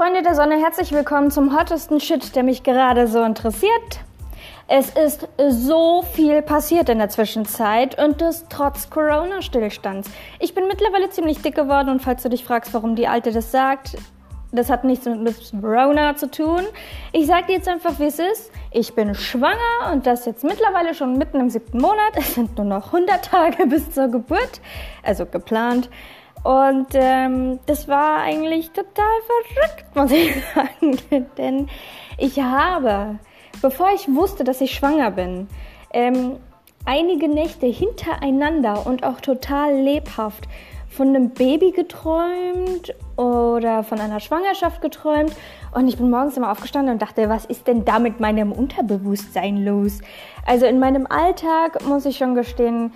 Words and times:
Freunde 0.00 0.22
der 0.22 0.34
Sonne, 0.34 0.56
herzlich 0.56 0.92
willkommen 0.92 1.30
zum 1.30 1.54
hottesten 1.54 2.00
Shit, 2.00 2.34
der 2.34 2.42
mich 2.42 2.62
gerade 2.62 3.06
so 3.06 3.22
interessiert. 3.22 4.00
Es 4.66 4.88
ist 4.88 5.28
so 5.50 6.00
viel 6.14 6.40
passiert 6.40 6.88
in 6.88 6.96
der 6.96 7.10
Zwischenzeit 7.10 8.02
und 8.02 8.22
das 8.22 8.46
trotz 8.48 8.88
Corona-Stillstands. 8.88 10.08
Ich 10.38 10.54
bin 10.54 10.68
mittlerweile 10.68 11.10
ziemlich 11.10 11.42
dick 11.42 11.54
geworden 11.54 11.90
und 11.90 12.00
falls 12.00 12.22
du 12.22 12.30
dich 12.30 12.44
fragst, 12.44 12.72
warum 12.72 12.96
die 12.96 13.08
Alte 13.08 13.30
das 13.30 13.52
sagt, 13.52 13.98
das 14.52 14.70
hat 14.70 14.84
nichts 14.84 15.04
mit 15.04 15.36
Corona 15.60 16.16
zu 16.16 16.30
tun. 16.30 16.62
Ich 17.12 17.26
sag 17.26 17.48
dir 17.48 17.56
jetzt 17.56 17.68
einfach, 17.68 17.98
wie 17.98 18.06
es 18.06 18.18
ist. 18.18 18.50
Ich 18.70 18.94
bin 18.94 19.14
schwanger 19.14 19.92
und 19.92 20.06
das 20.06 20.24
jetzt 20.24 20.44
mittlerweile 20.44 20.94
schon 20.94 21.18
mitten 21.18 21.40
im 21.40 21.50
siebten 21.50 21.78
Monat. 21.78 22.16
Es 22.16 22.36
sind 22.36 22.56
nur 22.56 22.64
noch 22.64 22.86
100 22.86 23.22
Tage 23.22 23.66
bis 23.68 23.90
zur 23.90 24.08
Geburt, 24.08 24.62
also 25.02 25.26
geplant. 25.26 25.90
Und 26.42 26.88
ähm, 26.94 27.60
das 27.66 27.86
war 27.88 28.22
eigentlich 28.22 28.70
total 28.70 29.04
verrückt, 29.26 29.96
muss 29.96 30.10
ich 30.10 30.32
sagen. 30.54 31.26
Denn 31.36 31.68
ich 32.18 32.40
habe 32.40 33.18
bevor 33.62 33.90
ich 33.94 34.12
wusste, 34.14 34.44
dass 34.44 34.60
ich 34.60 34.72
schwanger 34.74 35.10
bin, 35.10 35.48
ähm, 35.92 36.36
einige 36.84 37.28
Nächte 37.28 37.66
hintereinander 37.66 38.86
und 38.86 39.04
auch 39.04 39.20
total 39.20 39.74
lebhaft 39.74 40.48
von 40.88 41.08
einem 41.08 41.30
Baby 41.30 41.70
geträumt 41.70 42.94
oder 43.16 43.84
von 43.84 44.00
einer 44.00 44.18
Schwangerschaft 44.18 44.82
geträumt. 44.82 45.32
Und 45.72 45.86
ich 45.86 45.98
bin 45.98 46.10
morgens 46.10 46.36
immer 46.36 46.50
aufgestanden 46.50 46.94
und 46.94 47.02
dachte, 47.02 47.28
was 47.28 47.44
ist 47.44 47.68
denn 47.68 47.84
da 47.84 48.00
mit 48.00 48.18
meinem 48.18 48.50
Unterbewusstsein 48.50 49.64
los? 49.64 50.00
Also 50.46 50.66
in 50.66 50.80
meinem 50.80 51.06
Alltag 51.06 51.86
muss 51.86 52.06
ich 52.06 52.16
schon 52.16 52.34
gestehen, 52.34 52.92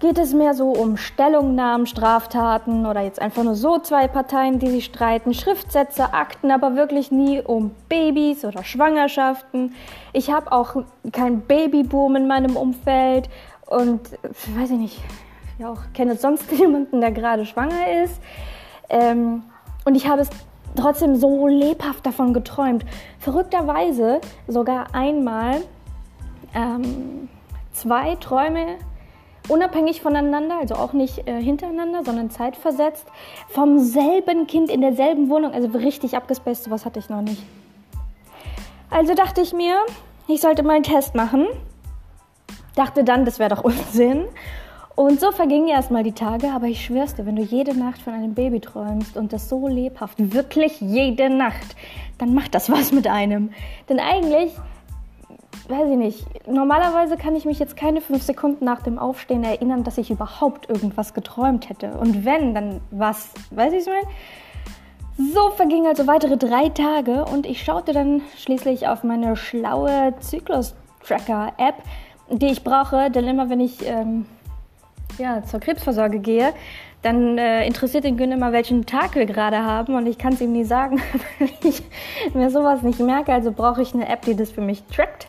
geht 0.00 0.18
es 0.18 0.34
mehr 0.34 0.54
so 0.54 0.70
um 0.70 0.96
Stellungnahmen, 0.96 1.86
Straftaten 1.86 2.86
oder 2.86 3.00
jetzt 3.00 3.20
einfach 3.20 3.42
nur 3.42 3.54
so 3.54 3.78
zwei 3.78 4.08
Parteien, 4.08 4.58
die 4.58 4.68
sich 4.68 4.84
streiten, 4.84 5.34
Schriftsätze, 5.34 6.12
Akten, 6.12 6.50
aber 6.50 6.76
wirklich 6.76 7.10
nie 7.10 7.40
um 7.40 7.70
Babys 7.88 8.44
oder 8.44 8.64
Schwangerschaften. 8.64 9.74
Ich 10.12 10.30
habe 10.30 10.52
auch 10.52 10.76
kein 11.12 11.40
Babyboom 11.42 12.16
in 12.16 12.26
meinem 12.26 12.56
Umfeld 12.56 13.28
und 13.66 14.00
weiß 14.56 14.70
ich 14.70 14.78
nicht, 14.78 15.00
ich 15.58 15.64
auch 15.64 15.80
kenne 15.94 16.16
sonst 16.16 16.50
jemanden, 16.58 17.00
der 17.00 17.12
gerade 17.12 17.46
schwanger 17.46 18.02
ist. 18.04 18.20
Ähm, 18.88 19.44
und 19.84 19.94
ich 19.94 20.08
habe 20.08 20.22
es 20.22 20.30
trotzdem 20.76 21.16
so 21.16 21.46
lebhaft 21.46 22.04
davon 22.04 22.34
geträumt. 22.34 22.84
Verrückterweise 23.18 24.20
sogar 24.48 24.94
einmal 24.94 25.62
ähm, 26.54 27.28
zwei 27.72 28.16
Träume 28.16 28.76
unabhängig 29.48 30.00
voneinander, 30.00 30.58
also 30.58 30.74
auch 30.74 30.92
nicht 30.92 31.26
äh, 31.28 31.40
hintereinander, 31.40 32.04
sondern 32.04 32.30
zeitversetzt, 32.30 33.06
vom 33.48 33.78
selben 33.78 34.46
Kind 34.46 34.70
in 34.70 34.80
derselben 34.80 35.28
Wohnung, 35.28 35.52
also 35.52 35.68
richtig 35.76 36.16
abgespaced, 36.16 36.64
sowas 36.64 36.84
hatte 36.84 36.98
ich 36.98 37.08
noch 37.08 37.22
nicht. 37.22 37.42
Also 38.90 39.14
dachte 39.14 39.40
ich 39.40 39.52
mir, 39.52 39.76
ich 40.28 40.40
sollte 40.40 40.62
mal 40.62 40.74
einen 40.74 40.84
Test 40.84 41.14
machen. 41.14 41.46
Dachte 42.74 43.04
dann, 43.04 43.24
das 43.24 43.38
wäre 43.38 43.50
doch 43.50 43.64
Unsinn. 43.64 44.24
Und 44.96 45.18
so 45.20 45.32
vergingen 45.32 45.68
erstmal 45.68 46.04
die 46.04 46.12
Tage, 46.12 46.52
aber 46.52 46.66
ich 46.66 46.84
schwör's 46.84 47.16
dir, 47.16 47.26
wenn 47.26 47.34
du 47.34 47.42
jede 47.42 47.76
Nacht 47.76 48.00
von 48.00 48.14
einem 48.14 48.34
Baby 48.34 48.60
träumst 48.60 49.16
und 49.16 49.32
das 49.32 49.48
so 49.48 49.66
lebhaft, 49.66 50.32
wirklich 50.32 50.80
jede 50.80 51.28
Nacht, 51.30 51.74
dann 52.18 52.32
macht 52.32 52.54
das 52.54 52.70
was 52.70 52.92
mit 52.92 53.08
einem. 53.08 53.50
Denn 53.88 53.98
eigentlich 53.98 54.52
weiß 55.68 55.90
ich 55.90 55.96
nicht, 55.96 56.48
normalerweise 56.48 57.16
kann 57.16 57.36
ich 57.36 57.44
mich 57.44 57.58
jetzt 57.58 57.76
keine 57.76 58.00
fünf 58.00 58.22
Sekunden 58.22 58.64
nach 58.64 58.82
dem 58.82 58.98
Aufstehen 58.98 59.44
erinnern, 59.44 59.84
dass 59.84 59.98
ich 59.98 60.10
überhaupt 60.10 60.68
irgendwas 60.68 61.14
geträumt 61.14 61.68
hätte. 61.68 61.92
Und 61.98 62.24
wenn, 62.24 62.54
dann 62.54 62.80
was, 62.90 63.30
weiß 63.50 63.72
ich 63.72 63.86
mein? 63.86 64.04
So 65.16 65.50
vergingen 65.50 65.86
also 65.86 66.06
weitere 66.06 66.36
drei 66.36 66.70
Tage 66.70 67.24
und 67.24 67.46
ich 67.46 67.62
schaute 67.62 67.92
dann 67.92 68.22
schließlich 68.36 68.88
auf 68.88 69.04
meine 69.04 69.36
schlaue 69.36 70.14
Zyklus-Tracker-App, 70.18 71.76
die 72.30 72.46
ich 72.46 72.64
brauche, 72.64 73.10
denn 73.10 73.28
immer 73.28 73.48
wenn 73.48 73.60
ich 73.60 73.86
ähm, 73.86 74.26
ja, 75.18 75.42
zur 75.44 75.60
Krebsvorsorge 75.60 76.18
gehe, 76.18 76.52
dann 77.02 77.38
äh, 77.38 77.66
interessiert 77.66 78.04
den 78.04 78.16
Gün 78.16 78.32
immer, 78.32 78.52
welchen 78.52 78.86
Tag 78.86 79.14
wir 79.14 79.26
gerade 79.26 79.62
haben 79.62 79.94
und 79.94 80.06
ich 80.06 80.18
kann 80.18 80.32
es 80.32 80.40
ihm 80.40 80.52
nie 80.52 80.64
sagen, 80.64 81.00
weil 81.38 81.50
ich 81.62 81.82
mir 82.34 82.50
sowas 82.50 82.82
nicht 82.82 82.98
merke. 82.98 83.32
Also 83.32 83.52
brauche 83.52 83.82
ich 83.82 83.94
eine 83.94 84.08
App, 84.08 84.22
die 84.22 84.34
das 84.34 84.50
für 84.50 84.62
mich 84.62 84.82
trackt. 84.84 85.28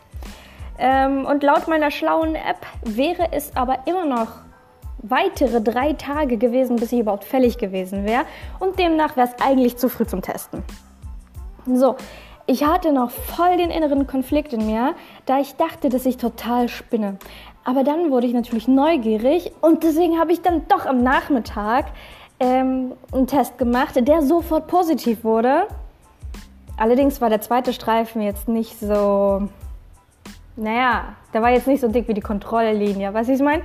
Ähm, 0.78 1.24
und 1.24 1.42
laut 1.42 1.68
meiner 1.68 1.90
schlauen 1.90 2.34
App 2.34 2.66
wäre 2.84 3.28
es 3.32 3.56
aber 3.56 3.78
immer 3.86 4.04
noch 4.04 4.28
weitere 4.98 5.60
drei 5.60 5.92
Tage 5.92 6.36
gewesen, 6.36 6.76
bis 6.76 6.92
ich 6.92 7.00
überhaupt 7.00 7.24
fällig 7.24 7.58
gewesen 7.58 8.04
wäre. 8.04 8.24
Und 8.58 8.78
demnach 8.78 9.16
wäre 9.16 9.28
es 9.28 9.44
eigentlich 9.44 9.76
zu 9.76 9.88
früh 9.88 10.06
zum 10.06 10.22
Testen. 10.22 10.62
So, 11.66 11.96
ich 12.46 12.64
hatte 12.64 12.92
noch 12.92 13.10
voll 13.10 13.56
den 13.56 13.70
inneren 13.70 14.06
Konflikt 14.06 14.52
in 14.52 14.66
mir, 14.66 14.94
da 15.26 15.40
ich 15.40 15.56
dachte, 15.56 15.88
dass 15.88 16.06
ich 16.06 16.16
total 16.16 16.68
spinne. 16.68 17.18
Aber 17.64 17.82
dann 17.82 18.10
wurde 18.10 18.28
ich 18.28 18.32
natürlich 18.32 18.68
neugierig 18.68 19.50
und 19.60 19.82
deswegen 19.82 20.20
habe 20.20 20.32
ich 20.32 20.42
dann 20.42 20.68
doch 20.68 20.86
am 20.86 21.02
Nachmittag 21.02 21.86
ähm, 22.38 22.92
einen 23.12 23.26
Test 23.26 23.58
gemacht, 23.58 23.96
der 23.96 24.22
sofort 24.22 24.68
positiv 24.68 25.24
wurde. 25.24 25.66
Allerdings 26.76 27.20
war 27.20 27.30
der 27.30 27.40
zweite 27.40 27.72
Streifen 27.72 28.22
jetzt 28.22 28.46
nicht 28.46 28.78
so 28.78 29.48
naja, 30.56 31.14
der 31.32 31.42
war 31.42 31.50
jetzt 31.50 31.66
nicht 31.66 31.80
so 31.80 31.88
dick 31.88 32.08
wie 32.08 32.14
die 32.14 32.20
Kontrolllinie, 32.20 33.12
weißt 33.12 33.28
du, 33.28 33.34
ich 33.34 33.42
meine? 33.42 33.62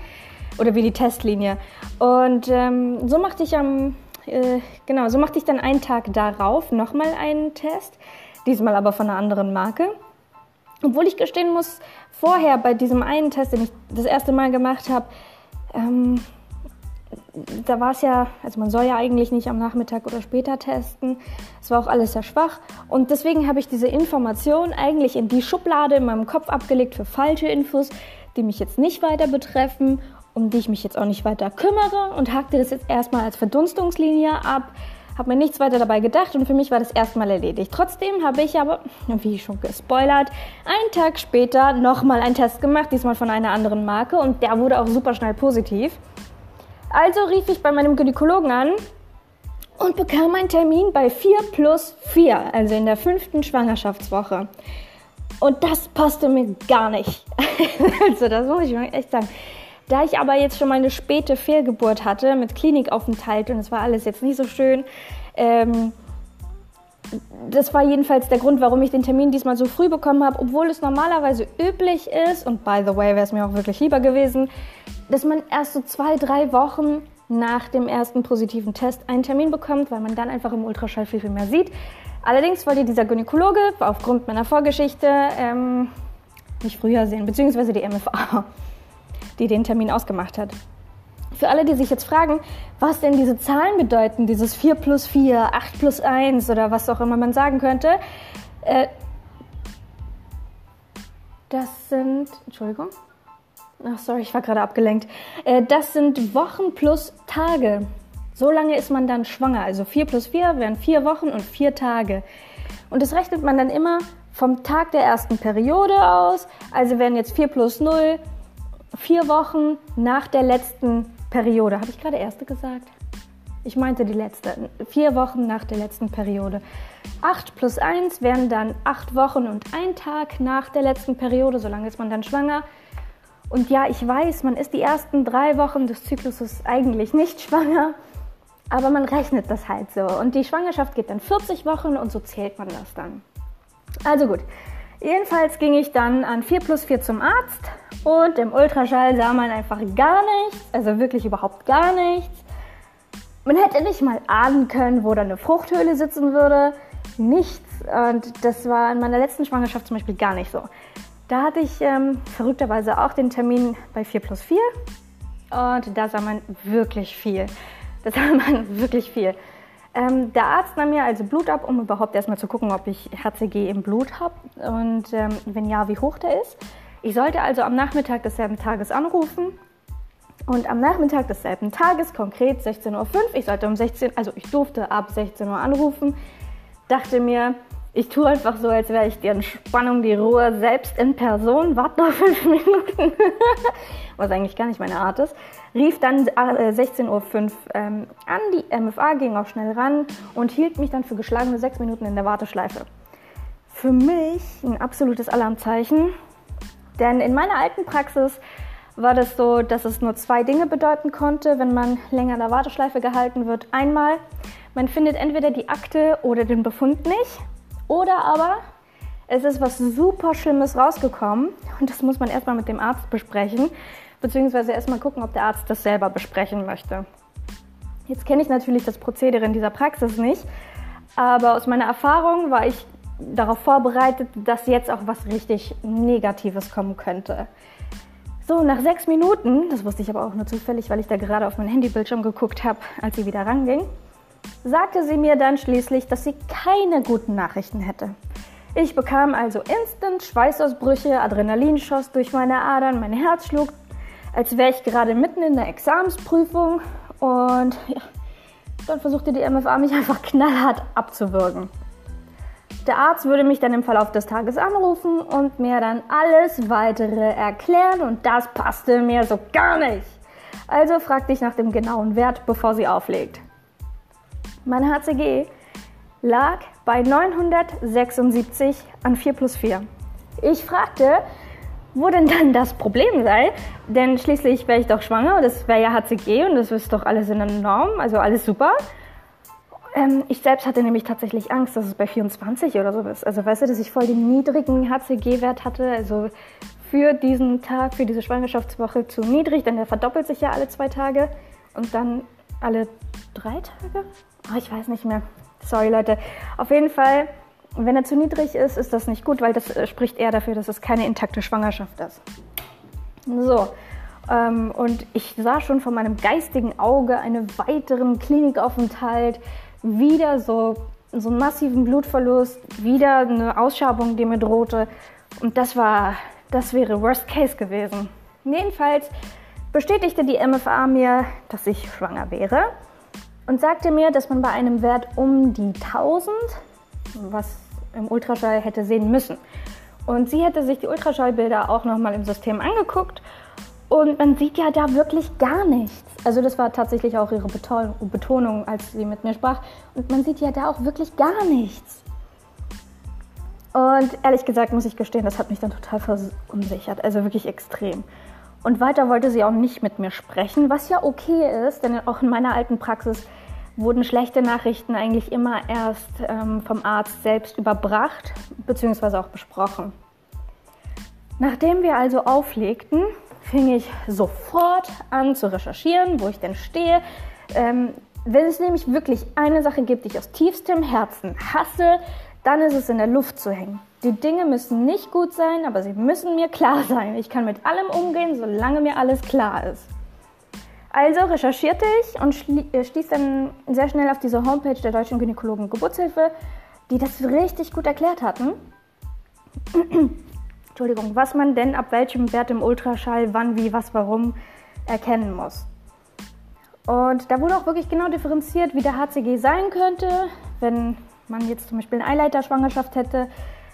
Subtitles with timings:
[0.58, 1.58] Oder wie die Testlinie.
[2.00, 6.72] Und ähm, so machte ich am, äh, genau, so machte ich dann einen Tag darauf
[6.72, 7.98] nochmal einen Test,
[8.46, 9.88] diesmal aber von einer anderen Marke.
[10.84, 11.80] Obwohl ich gestehen muss,
[12.12, 15.06] vorher bei diesem einen Test, den ich das erste Mal gemacht habe,
[15.74, 16.22] ähm,
[17.66, 21.18] da war es ja, also man soll ja eigentlich nicht am Nachmittag oder später testen.
[21.62, 22.60] Es war auch alles sehr schwach.
[22.90, 27.06] Und deswegen habe ich diese Information eigentlich in die Schublade in meinem Kopf abgelegt für
[27.06, 27.90] falsche Infos,
[28.36, 30.02] die mich jetzt nicht weiter betreffen,
[30.34, 33.36] um die ich mich jetzt auch nicht weiter kümmere und hakte das jetzt erstmal als
[33.36, 34.72] Verdunstungslinie ab.
[35.18, 37.72] Habe mir nichts weiter dabei gedacht und für mich war das erstmal erledigt.
[37.74, 40.30] Trotzdem habe ich aber, wie schon gespoilert,
[40.66, 44.82] einen Tag später nochmal einen Test gemacht, diesmal von einer anderen Marke und der wurde
[44.82, 45.92] auch super schnell positiv.
[46.94, 48.72] Also rief ich bei meinem Gynäkologen an
[49.78, 54.48] und bekam einen Termin bei 4 plus 4, also in der fünften Schwangerschaftswoche.
[55.40, 57.26] Und das passte mir gar nicht.
[58.10, 59.28] also das muss ich mal echt sagen.
[59.88, 64.06] Da ich aber jetzt schon meine späte Fehlgeburt hatte mit Klinikaufenthalt und es war alles
[64.06, 64.86] jetzt nicht so schön,
[65.36, 65.92] ähm,
[67.50, 70.70] das war jedenfalls der Grund, warum ich den Termin diesmal so früh bekommen habe, obwohl
[70.70, 74.50] es normalerweise üblich ist, und by the way wäre es mir auch wirklich lieber gewesen,
[75.10, 79.92] dass man erst so zwei, drei Wochen nach dem ersten positiven Test einen Termin bekommt,
[79.92, 81.72] weil man dann einfach im Ultraschall viel, viel mehr sieht.
[82.24, 85.08] Allerdings wollte dieser Gynäkologe aufgrund meiner Vorgeschichte
[85.38, 85.88] ähm,
[86.62, 88.44] mich früher sehen, beziehungsweise die MFA,
[89.40, 90.52] die den Termin ausgemacht hat.
[91.42, 92.40] Für alle, die sich jetzt fragen,
[92.80, 97.02] was denn diese Zahlen bedeuten, dieses 4 plus 4, 8 plus 1 oder was auch
[97.02, 97.96] immer man sagen könnte,
[98.62, 98.86] äh,
[101.50, 102.90] das sind, Entschuldigung,
[103.84, 105.08] ach sorry, ich war gerade abgelenkt,
[105.44, 107.88] äh, das sind Wochen plus Tage.
[108.36, 109.64] So lange ist man dann schwanger.
[109.64, 112.22] Also 4 plus 4 wären 4 Wochen und 4 Tage.
[112.92, 113.98] Und das rechnet man dann immer
[114.32, 116.48] vom Tag der ersten Periode aus.
[116.72, 118.20] Also wären jetzt 4 plus 0
[118.96, 121.78] vier Wochen nach der letzten Periode.
[121.78, 122.88] Habe ich gerade erste gesagt?
[123.64, 126.62] Ich meinte die letzte, vier Wochen nach der letzten Periode.
[127.22, 131.88] Acht plus eins wären dann acht Wochen und ein Tag nach der letzten Periode, solange
[131.88, 132.64] ist man dann schwanger.
[133.50, 137.94] Und ja, ich weiß, man ist die ersten drei Wochen des Zykluses eigentlich nicht schwanger,
[138.70, 140.02] aber man rechnet das halt so.
[140.02, 143.22] Und die Schwangerschaft geht dann 40 Wochen und so zählt man das dann.
[144.04, 144.40] Also gut,
[145.02, 147.72] jedenfalls ging ich dann an 4 plus 4 zum Arzt
[148.04, 152.44] und im Ultraschall sah man einfach gar nichts, also wirklich überhaupt gar nichts.
[153.44, 156.74] Man hätte nicht mal ahnen können, wo da eine Fruchthöhle sitzen würde.
[157.18, 157.60] Nichts.
[157.82, 160.62] Und das war in meiner letzten Schwangerschaft zum Beispiel gar nicht so.
[161.28, 164.58] Da hatte ich ähm, verrückterweise auch den Termin bei 4 plus 4.
[165.50, 167.48] Und da sah man wirklich viel.
[168.04, 169.34] Da sah man wirklich viel.
[169.94, 173.10] Ähm, der Arzt nahm mir also Blut ab, um überhaupt erstmal zu gucken, ob ich
[173.24, 176.58] HCG im Blut habe und ähm, wenn ja, wie hoch der ist.
[177.02, 179.60] Ich sollte also am Nachmittag desselben Tages anrufen
[180.46, 184.92] und am Nachmittag desselben Tages, konkret 16.05 Uhr, ich sollte um 16, also ich durfte
[184.92, 186.16] ab 16 Uhr anrufen,
[186.88, 187.56] dachte mir,
[187.94, 192.02] ich tue einfach so, als wäre ich die Entspannung, die Ruhe selbst in Person, warte
[192.02, 193.14] noch fünf Minuten,
[194.16, 195.36] was eigentlich gar nicht meine Art ist,
[195.76, 200.06] rief dann äh, 16.05 Uhr ähm, an, die MFA ging auch schnell ran
[200.36, 202.86] und hielt mich dann für geschlagene sechs Minuten in der Warteschleife.
[203.74, 206.14] Für mich ein absolutes Alarmzeichen,
[206.98, 208.40] denn in meiner alten Praxis
[208.96, 212.52] war das so, dass es nur zwei Dinge bedeuten konnte, wenn man länger in der
[212.52, 213.68] Warteschleife gehalten wird.
[213.72, 214.18] Einmal,
[214.76, 217.40] man findet entweder die Akte oder den Befund nicht,
[217.92, 218.60] oder aber
[219.28, 221.50] es ist was super Schlimmes rausgekommen
[221.82, 223.70] und das muss man erstmal mit dem Arzt besprechen,
[224.22, 227.06] beziehungsweise erstmal gucken, ob der Arzt das selber besprechen möchte.
[228.08, 230.46] Jetzt kenne ich natürlich das Prozedere in dieser Praxis nicht,
[231.18, 232.86] aber aus meiner Erfahrung war ich
[233.20, 237.48] darauf vorbereitet, dass jetzt auch was richtig Negatives kommen könnte.
[238.48, 241.46] So, nach sechs Minuten, das wusste ich aber auch nur zufällig, weil ich da gerade
[241.46, 243.82] auf mein Handybildschirm geguckt habe, als sie wieder ranging,
[244.64, 248.16] sagte sie mir dann schließlich, dass sie keine guten Nachrichten hätte.
[248.76, 253.70] Ich bekam also instant Schweißausbrüche, Adrenalin schoss durch meine Adern, mein Herz schlug,
[254.34, 256.80] als wäre ich gerade mitten in der Examensprüfung
[257.20, 258.02] und ja,
[258.88, 261.70] dann versuchte die MFA mich einfach knallhart abzuwürgen.
[262.88, 267.34] Der Arzt würde mich dann im Verlauf des Tages anrufen und mir dann alles weitere
[267.34, 270.08] erklären und das passte mir so gar nicht.
[270.68, 273.42] Also fragte ich nach dem genauen Wert, bevor sie auflegt.
[274.64, 275.48] Mein HCG
[276.22, 279.82] lag bei 976 an 4 plus 4.
[280.44, 281.20] Ich fragte,
[281.96, 283.52] wo denn dann das Problem sei,
[283.88, 287.30] denn schließlich wäre ich doch schwanger, das wäre ja HCG und das ist doch alles
[287.30, 288.74] in der Norm, also alles super.
[289.96, 293.26] Ähm, ich selbst hatte nämlich tatsächlich Angst, dass es bei 24 oder so ist.
[293.26, 296.30] Also weißt du, dass ich voll den niedrigen HCG-Wert hatte, also
[296.92, 300.88] für diesen Tag, für diese Schwangerschaftswoche zu niedrig, denn der verdoppelt sich ja alle zwei
[300.88, 301.30] Tage
[301.74, 302.22] und dann
[302.62, 302.88] alle
[303.34, 304.06] drei Tage?
[304.52, 305.22] Oh, ich weiß nicht mehr.
[305.64, 306.18] Sorry Leute.
[306.58, 307.28] Auf jeden Fall,
[307.76, 310.56] wenn er zu niedrig ist, ist das nicht gut, weil das äh, spricht eher dafür,
[310.56, 312.22] dass es keine intakte Schwangerschaft ist.
[313.26, 313.68] So,
[314.30, 319.40] ähm, und ich sah schon vor meinem geistigen Auge einen weiteren Klinikaufenthalt
[319.84, 320.76] wieder so,
[321.12, 324.88] so einen massiven Blutverlust, wieder eine Ausschabung, die mir drohte.
[325.40, 326.16] Und das war,
[326.50, 328.10] das wäre Worst Case gewesen.
[328.44, 329.10] Jedenfalls
[329.72, 332.66] bestätigte die MFA mir, dass ich schwanger wäre
[333.52, 336.34] und sagte mir, dass man bei einem Wert um die 1000,
[337.32, 337.58] was
[337.94, 339.38] im Ultraschall hätte sehen müssen.
[340.06, 343.22] Und sie hätte sich die Ultraschallbilder auch nochmal im System angeguckt
[343.90, 346.02] und man sieht ja da wirklich gar nichts.
[346.24, 349.60] Also das war tatsächlich auch ihre Betonung, als sie mit mir sprach.
[349.96, 352.02] Und man sieht ja da auch wirklich gar nichts.
[353.74, 357.04] Und ehrlich gesagt muss ich gestehen, das hat mich dann total verunsichert.
[357.04, 358.06] Also wirklich extrem.
[358.64, 362.22] Und weiter wollte sie auch nicht mit mir sprechen, was ja okay ist, denn auch
[362.22, 363.28] in meiner alten Praxis
[363.78, 368.34] wurden schlechte Nachrichten eigentlich immer erst ähm, vom Arzt selbst überbracht
[368.68, 369.18] bzw.
[369.18, 369.94] auch besprochen.
[371.40, 373.04] Nachdem wir also auflegten,
[373.42, 377.02] fing ich sofort an zu recherchieren, wo ich denn stehe.
[377.56, 377.90] Ähm,
[378.26, 382.00] wenn es nämlich wirklich eine Sache gibt, die ich aus tiefstem Herzen hasse,
[382.44, 383.80] dann ist es in der Luft zu hängen.
[384.04, 387.16] Die Dinge müssen nicht gut sein, aber sie müssen mir klar sein.
[387.16, 389.86] Ich kann mit allem umgehen, solange mir alles klar ist.
[390.94, 395.70] Also recherchierte ich und äh, stieß dann sehr schnell auf diese Homepage der Deutschen Gynäkologen
[395.70, 396.32] Geburtshilfe,
[396.90, 398.54] die das richtig gut erklärt hatten.
[400.70, 404.34] Entschuldigung, was man denn ab welchem Wert im Ultraschall wann, wie, was, warum
[404.86, 405.66] erkennen muss.
[406.88, 410.10] Und da wurde auch wirklich genau differenziert, wie der HCG sein könnte,
[410.60, 413.30] wenn man jetzt zum Beispiel eine Eileiterschwangerschaft hätte,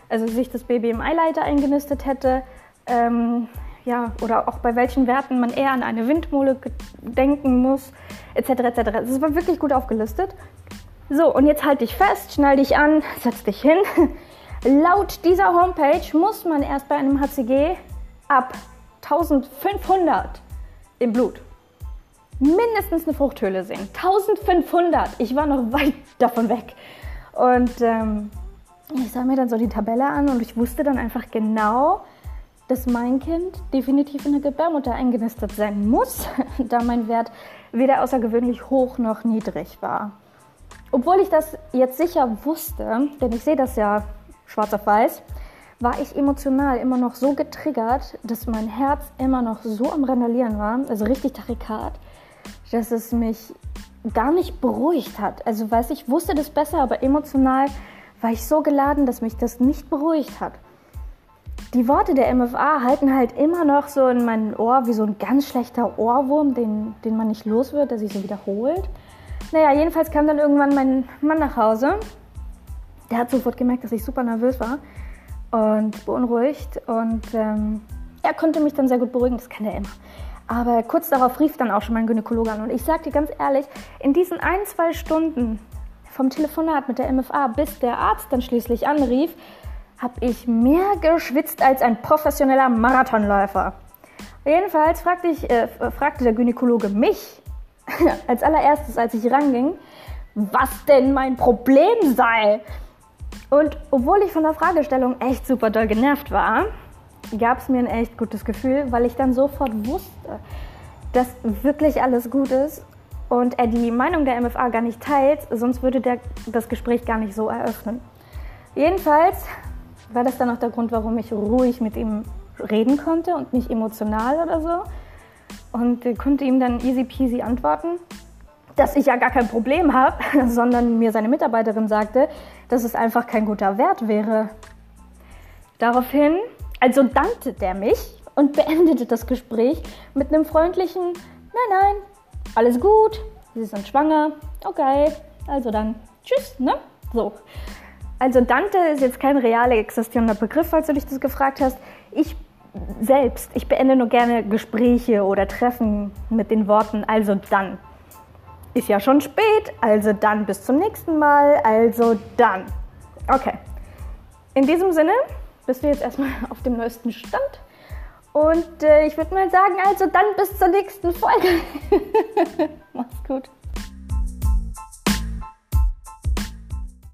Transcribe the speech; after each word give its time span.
also 0.09 0.27
sich 0.27 0.51
das 0.51 0.63
Baby 0.63 0.91
im 0.91 1.01
Eileiter 1.01 1.41
eingenistet 1.41 2.05
hätte. 2.05 2.43
Ähm, 2.85 3.47
ja, 3.87 4.11
oder 4.21 4.49
auch 4.49 4.59
bei 4.59 4.75
welchen 4.75 5.07
Werten 5.07 5.39
man 5.39 5.49
eher 5.49 5.71
an 5.71 5.81
eine 5.81 6.09
Windmole 6.09 6.57
denken 7.01 7.61
muss, 7.61 7.93
etc. 8.35 8.49
etc. 8.49 8.75
Das 8.91 9.21
war 9.21 9.33
wirklich 9.33 9.59
gut 9.59 9.71
aufgelistet. 9.71 10.35
So, 11.09 11.33
und 11.33 11.47
jetzt 11.47 11.63
halt 11.63 11.79
dich 11.79 11.95
fest, 11.95 12.33
schnall 12.33 12.57
dich 12.57 12.75
an, 12.75 13.01
setz 13.21 13.43
dich 13.45 13.61
hin. 13.61 13.77
Laut 14.65 15.23
dieser 15.23 15.53
Homepage 15.53 16.17
muss 16.17 16.43
man 16.43 16.63
erst 16.63 16.89
bei 16.89 16.95
einem 16.95 17.21
HCG 17.21 17.77
ab 18.27 18.53
1500 19.03 20.41
im 20.99 21.13
Blut 21.13 21.39
mindestens 22.39 23.07
eine 23.07 23.15
Fruchthöhle 23.15 23.63
sehen. 23.63 23.87
1500! 23.95 25.11
Ich 25.17 25.33
war 25.33 25.45
noch 25.45 25.71
weit 25.71 25.93
davon 26.19 26.49
weg. 26.49 26.75
Und 27.31 27.81
ähm, 27.81 28.31
ich 28.93 29.11
sah 29.11 29.23
mir 29.23 29.37
dann 29.37 29.49
so 29.49 29.57
die 29.57 29.69
Tabelle 29.69 30.05
an 30.05 30.29
und 30.29 30.41
ich 30.41 30.57
wusste 30.57 30.83
dann 30.83 30.97
einfach 30.97 31.31
genau, 31.31 32.01
dass 32.67 32.85
mein 32.85 33.19
Kind 33.19 33.61
definitiv 33.73 34.25
in 34.25 34.33
der 34.33 34.41
Gebärmutter 34.41 34.93
eingenistet 34.93 35.51
sein 35.53 35.89
muss, 35.89 36.27
da 36.57 36.83
mein 36.83 37.07
Wert 37.07 37.31
weder 37.71 38.03
außergewöhnlich 38.03 38.69
hoch 38.69 38.97
noch 38.97 39.23
niedrig 39.23 39.77
war. 39.81 40.11
Obwohl 40.91 41.19
ich 41.19 41.29
das 41.29 41.57
jetzt 41.73 41.97
sicher 41.97 42.37
wusste, 42.43 43.09
denn 43.21 43.31
ich 43.31 43.43
sehe 43.43 43.55
das 43.55 43.75
ja 43.75 44.03
schwarz 44.45 44.73
auf 44.73 44.85
weiß, 44.85 45.21
war 45.79 45.99
ich 46.01 46.15
emotional 46.15 46.77
immer 46.77 46.97
noch 46.97 47.15
so 47.15 47.33
getriggert, 47.33 48.17
dass 48.23 48.47
mein 48.47 48.67
Herz 48.67 49.03
immer 49.17 49.41
noch 49.41 49.61
so 49.61 49.91
am 49.91 50.03
Randalieren 50.03 50.57
war, 50.57 50.79
also 50.89 51.05
richtig 51.05 51.33
Tachykard, 51.33 51.93
dass 52.71 52.91
es 52.91 53.11
mich 53.11 53.53
gar 54.13 54.31
nicht 54.31 54.59
beruhigt 54.59 55.19
hat. 55.19 55.45
Also 55.45 55.69
weiß 55.69 55.91
ich 55.91 56.09
wusste 56.09 56.33
das 56.33 56.49
besser, 56.49 56.79
aber 56.79 57.03
emotional 57.03 57.67
war 58.21 58.31
ich 58.31 58.45
so 58.45 58.61
geladen, 58.61 59.05
dass 59.05 59.21
mich 59.21 59.37
das 59.37 59.59
nicht 59.59 59.89
beruhigt 59.89 60.39
hat. 60.39 60.53
Die 61.73 61.87
Worte 61.87 62.13
der 62.13 62.33
MFA 62.33 62.81
halten 62.81 63.13
halt 63.13 63.37
immer 63.37 63.65
noch 63.65 63.89
so 63.89 64.07
in 64.07 64.23
meinem 64.23 64.57
Ohr 64.57 64.87
wie 64.87 64.93
so 64.93 65.03
ein 65.03 65.17
ganz 65.17 65.49
schlechter 65.49 65.99
Ohrwurm, 65.99 66.53
den, 66.53 66.95
den 67.03 67.17
man 67.17 67.27
nicht 67.27 67.45
los 67.45 67.73
wird, 67.73 67.91
der 67.91 67.99
sich 67.99 68.13
so 68.13 68.23
wiederholt. 68.23 68.89
Naja, 69.51 69.73
jedenfalls 69.73 70.09
kam 70.09 70.27
dann 70.27 70.39
irgendwann 70.39 70.73
mein 70.73 71.09
Mann 71.21 71.39
nach 71.39 71.57
Hause. 71.57 71.99
Der 73.11 73.17
hat 73.17 73.31
sofort 73.31 73.57
gemerkt, 73.57 73.83
dass 73.83 73.91
ich 73.91 74.03
super 74.03 74.23
nervös 74.23 74.59
war 74.59 74.79
und 75.51 76.05
beunruhigt. 76.05 76.81
Und 76.87 77.33
ähm, 77.33 77.81
er 78.23 78.33
konnte 78.33 78.61
mich 78.61 78.73
dann 78.73 78.87
sehr 78.87 78.97
gut 78.97 79.11
beruhigen, 79.11 79.37
das 79.37 79.49
kann 79.49 79.65
er 79.65 79.75
immer. 79.75 79.89
Aber 80.47 80.83
kurz 80.83 81.09
darauf 81.09 81.39
rief 81.39 81.57
dann 81.57 81.71
auch 81.71 81.81
schon 81.81 81.93
mein 81.93 82.07
Gynäkologe 82.07 82.51
an. 82.51 82.61
Und 82.61 82.69
ich 82.69 82.83
dir 82.83 83.11
ganz 83.11 83.29
ehrlich, 83.37 83.65
in 83.99 84.13
diesen 84.13 84.39
ein, 84.39 84.59
zwei 84.65 84.93
Stunden 84.93 85.59
vom 86.09 86.29
Telefonat 86.29 86.87
mit 86.87 86.97
der 86.97 87.11
MFA, 87.11 87.47
bis 87.47 87.79
der 87.79 87.97
Arzt 87.97 88.27
dann 88.31 88.41
schließlich 88.41 88.87
anrief, 88.87 89.33
habe 89.97 90.13
ich 90.21 90.47
mehr 90.47 90.95
geschwitzt 91.01 91.61
als 91.61 91.81
ein 91.81 92.01
professioneller 92.01 92.69
Marathonläufer. 92.69 93.73
Jedenfalls 94.45 95.01
fragte, 95.01 95.27
ich, 95.27 95.49
äh, 95.49 95.67
fragte 95.91 96.23
der 96.23 96.33
Gynäkologe 96.33 96.89
mich 96.89 97.41
als 98.27 98.43
allererstes, 98.43 98.97
als 98.97 99.13
ich 99.13 99.31
ranging, 99.31 99.73
was 100.35 100.69
denn 100.85 101.13
mein 101.13 101.35
Problem 101.35 102.15
sei. 102.15 102.61
Und 103.49 103.77
obwohl 103.91 104.19
ich 104.23 104.31
von 104.31 104.43
der 104.43 104.53
Fragestellung 104.53 105.19
echt 105.19 105.47
super 105.47 105.69
doll 105.69 105.87
genervt 105.87 106.31
war, 106.31 106.65
gab 107.37 107.59
es 107.59 107.69
mir 107.69 107.79
ein 107.79 107.87
echt 107.87 108.17
gutes 108.17 108.45
Gefühl, 108.45 108.91
weil 108.91 109.05
ich 109.05 109.15
dann 109.15 109.33
sofort 109.33 109.71
wusste, 109.85 110.39
dass 111.13 111.27
wirklich 111.63 112.01
alles 112.01 112.29
gut 112.29 112.51
ist 112.51 112.85
und 113.29 113.57
er 113.59 113.67
die 113.67 113.91
Meinung 113.91 114.25
der 114.25 114.39
MFA 114.39 114.69
gar 114.69 114.81
nicht 114.81 115.01
teilt, 115.01 115.39
sonst 115.51 115.81
würde 115.83 116.01
der 116.01 116.19
das 116.45 116.69
Gespräch 116.69 117.05
gar 117.05 117.17
nicht 117.17 117.33
so 117.33 117.49
eröffnen. 117.49 117.99
Jedenfalls 118.75 119.43
war 120.09 120.23
das 120.23 120.37
dann 120.37 120.49
auch 120.49 120.57
der 120.57 120.69
Grund, 120.69 120.91
warum 120.91 121.17
ich 121.17 121.31
ruhig 121.31 121.81
mit 121.81 121.95
ihm 121.95 122.23
reden 122.59 122.97
konnte 122.97 123.35
und 123.35 123.53
nicht 123.53 123.69
emotional 123.69 124.43
oder 124.43 124.61
so. 124.61 124.91
Und 125.71 126.03
konnte 126.17 126.43
ihm 126.43 126.59
dann 126.59 126.79
easy 126.79 127.03
peasy 127.03 127.41
antworten, 127.41 127.99
dass 128.75 128.95
ich 128.95 129.07
ja 129.07 129.15
gar 129.15 129.31
kein 129.31 129.47
Problem 129.47 129.93
habe, 129.93 130.17
sondern 130.47 130.97
mir 130.99 131.11
seine 131.11 131.27
Mitarbeiterin 131.27 131.87
sagte, 131.87 132.29
dass 132.69 132.83
es 132.83 132.95
einfach 132.95 133.27
kein 133.27 133.45
guter 133.45 133.77
Wert 133.77 134.07
wäre. 134.07 134.49
Daraufhin 135.77 136.37
also 136.79 137.03
dankte 137.03 137.53
der 137.53 137.73
mich 137.73 137.97
und 138.35 138.53
beendete 138.53 139.05
das 139.05 139.25
Gespräch 139.25 139.81
mit 140.13 140.33
einem 140.33 140.45
freundlichen 140.45 141.01
Nein, 141.03 141.79
nein, 141.81 141.95
alles 142.53 142.79
gut, 142.79 143.19
Sie 143.55 143.65
sind 143.65 143.87
schwanger, 143.87 144.33
okay, 144.63 145.11
also 145.47 145.71
dann 145.71 145.95
tschüss, 146.23 146.59
ne? 146.59 146.75
So. 147.13 147.33
Also 148.19 148.41
Dante 148.41 148.77
ist 148.93 149.01
jetzt 149.01 149.19
kein 149.19 149.37
real 149.37 149.71
existierender 149.71 150.35
Begriff, 150.35 150.69
falls 150.69 150.87
du 150.87 150.93
dich 150.93 151.05
das 151.05 151.19
gefragt 151.19 151.61
hast. 151.61 151.77
Ich 152.11 152.35
selbst, 153.01 153.51
ich 153.53 153.67
beende 153.67 153.95
nur 153.95 154.07
gerne 154.07 154.43
Gespräche 154.43 155.23
oder 155.23 155.47
Treffen 155.47 156.11
mit 156.29 156.51
den 156.51 156.67
Worten 156.67 157.03
also 157.03 157.35
dann. 157.49 157.77
Ist 158.73 158.87
ja 158.87 158.99
schon 158.99 159.21
spät, 159.21 159.73
also 159.81 160.13
dann 160.13 160.45
bis 160.45 160.63
zum 160.63 160.77
nächsten 160.77 161.17
Mal, 161.17 161.55
also 161.63 162.19
dann. 162.35 162.65
Okay. 163.27 163.53
In 164.53 164.67
diesem 164.67 164.91
Sinne, 164.91 165.13
bist 165.65 165.83
du 165.83 165.87
jetzt 165.87 166.01
erstmal 166.01 166.29
auf 166.49 166.61
dem 166.63 166.77
neuesten 166.77 167.11
Stand. 167.11 167.61
Und 168.33 168.83
äh, 168.83 169.07
ich 169.07 169.17
würde 169.17 169.33
mal 169.33 169.49
sagen, 169.49 169.75
also 169.83 170.05
dann 170.05 170.25
bis 170.35 170.57
zur 170.57 170.67
nächsten 170.67 171.11
Folge. 171.11 171.47
Mach's 172.93 173.23
gut. 173.27 173.49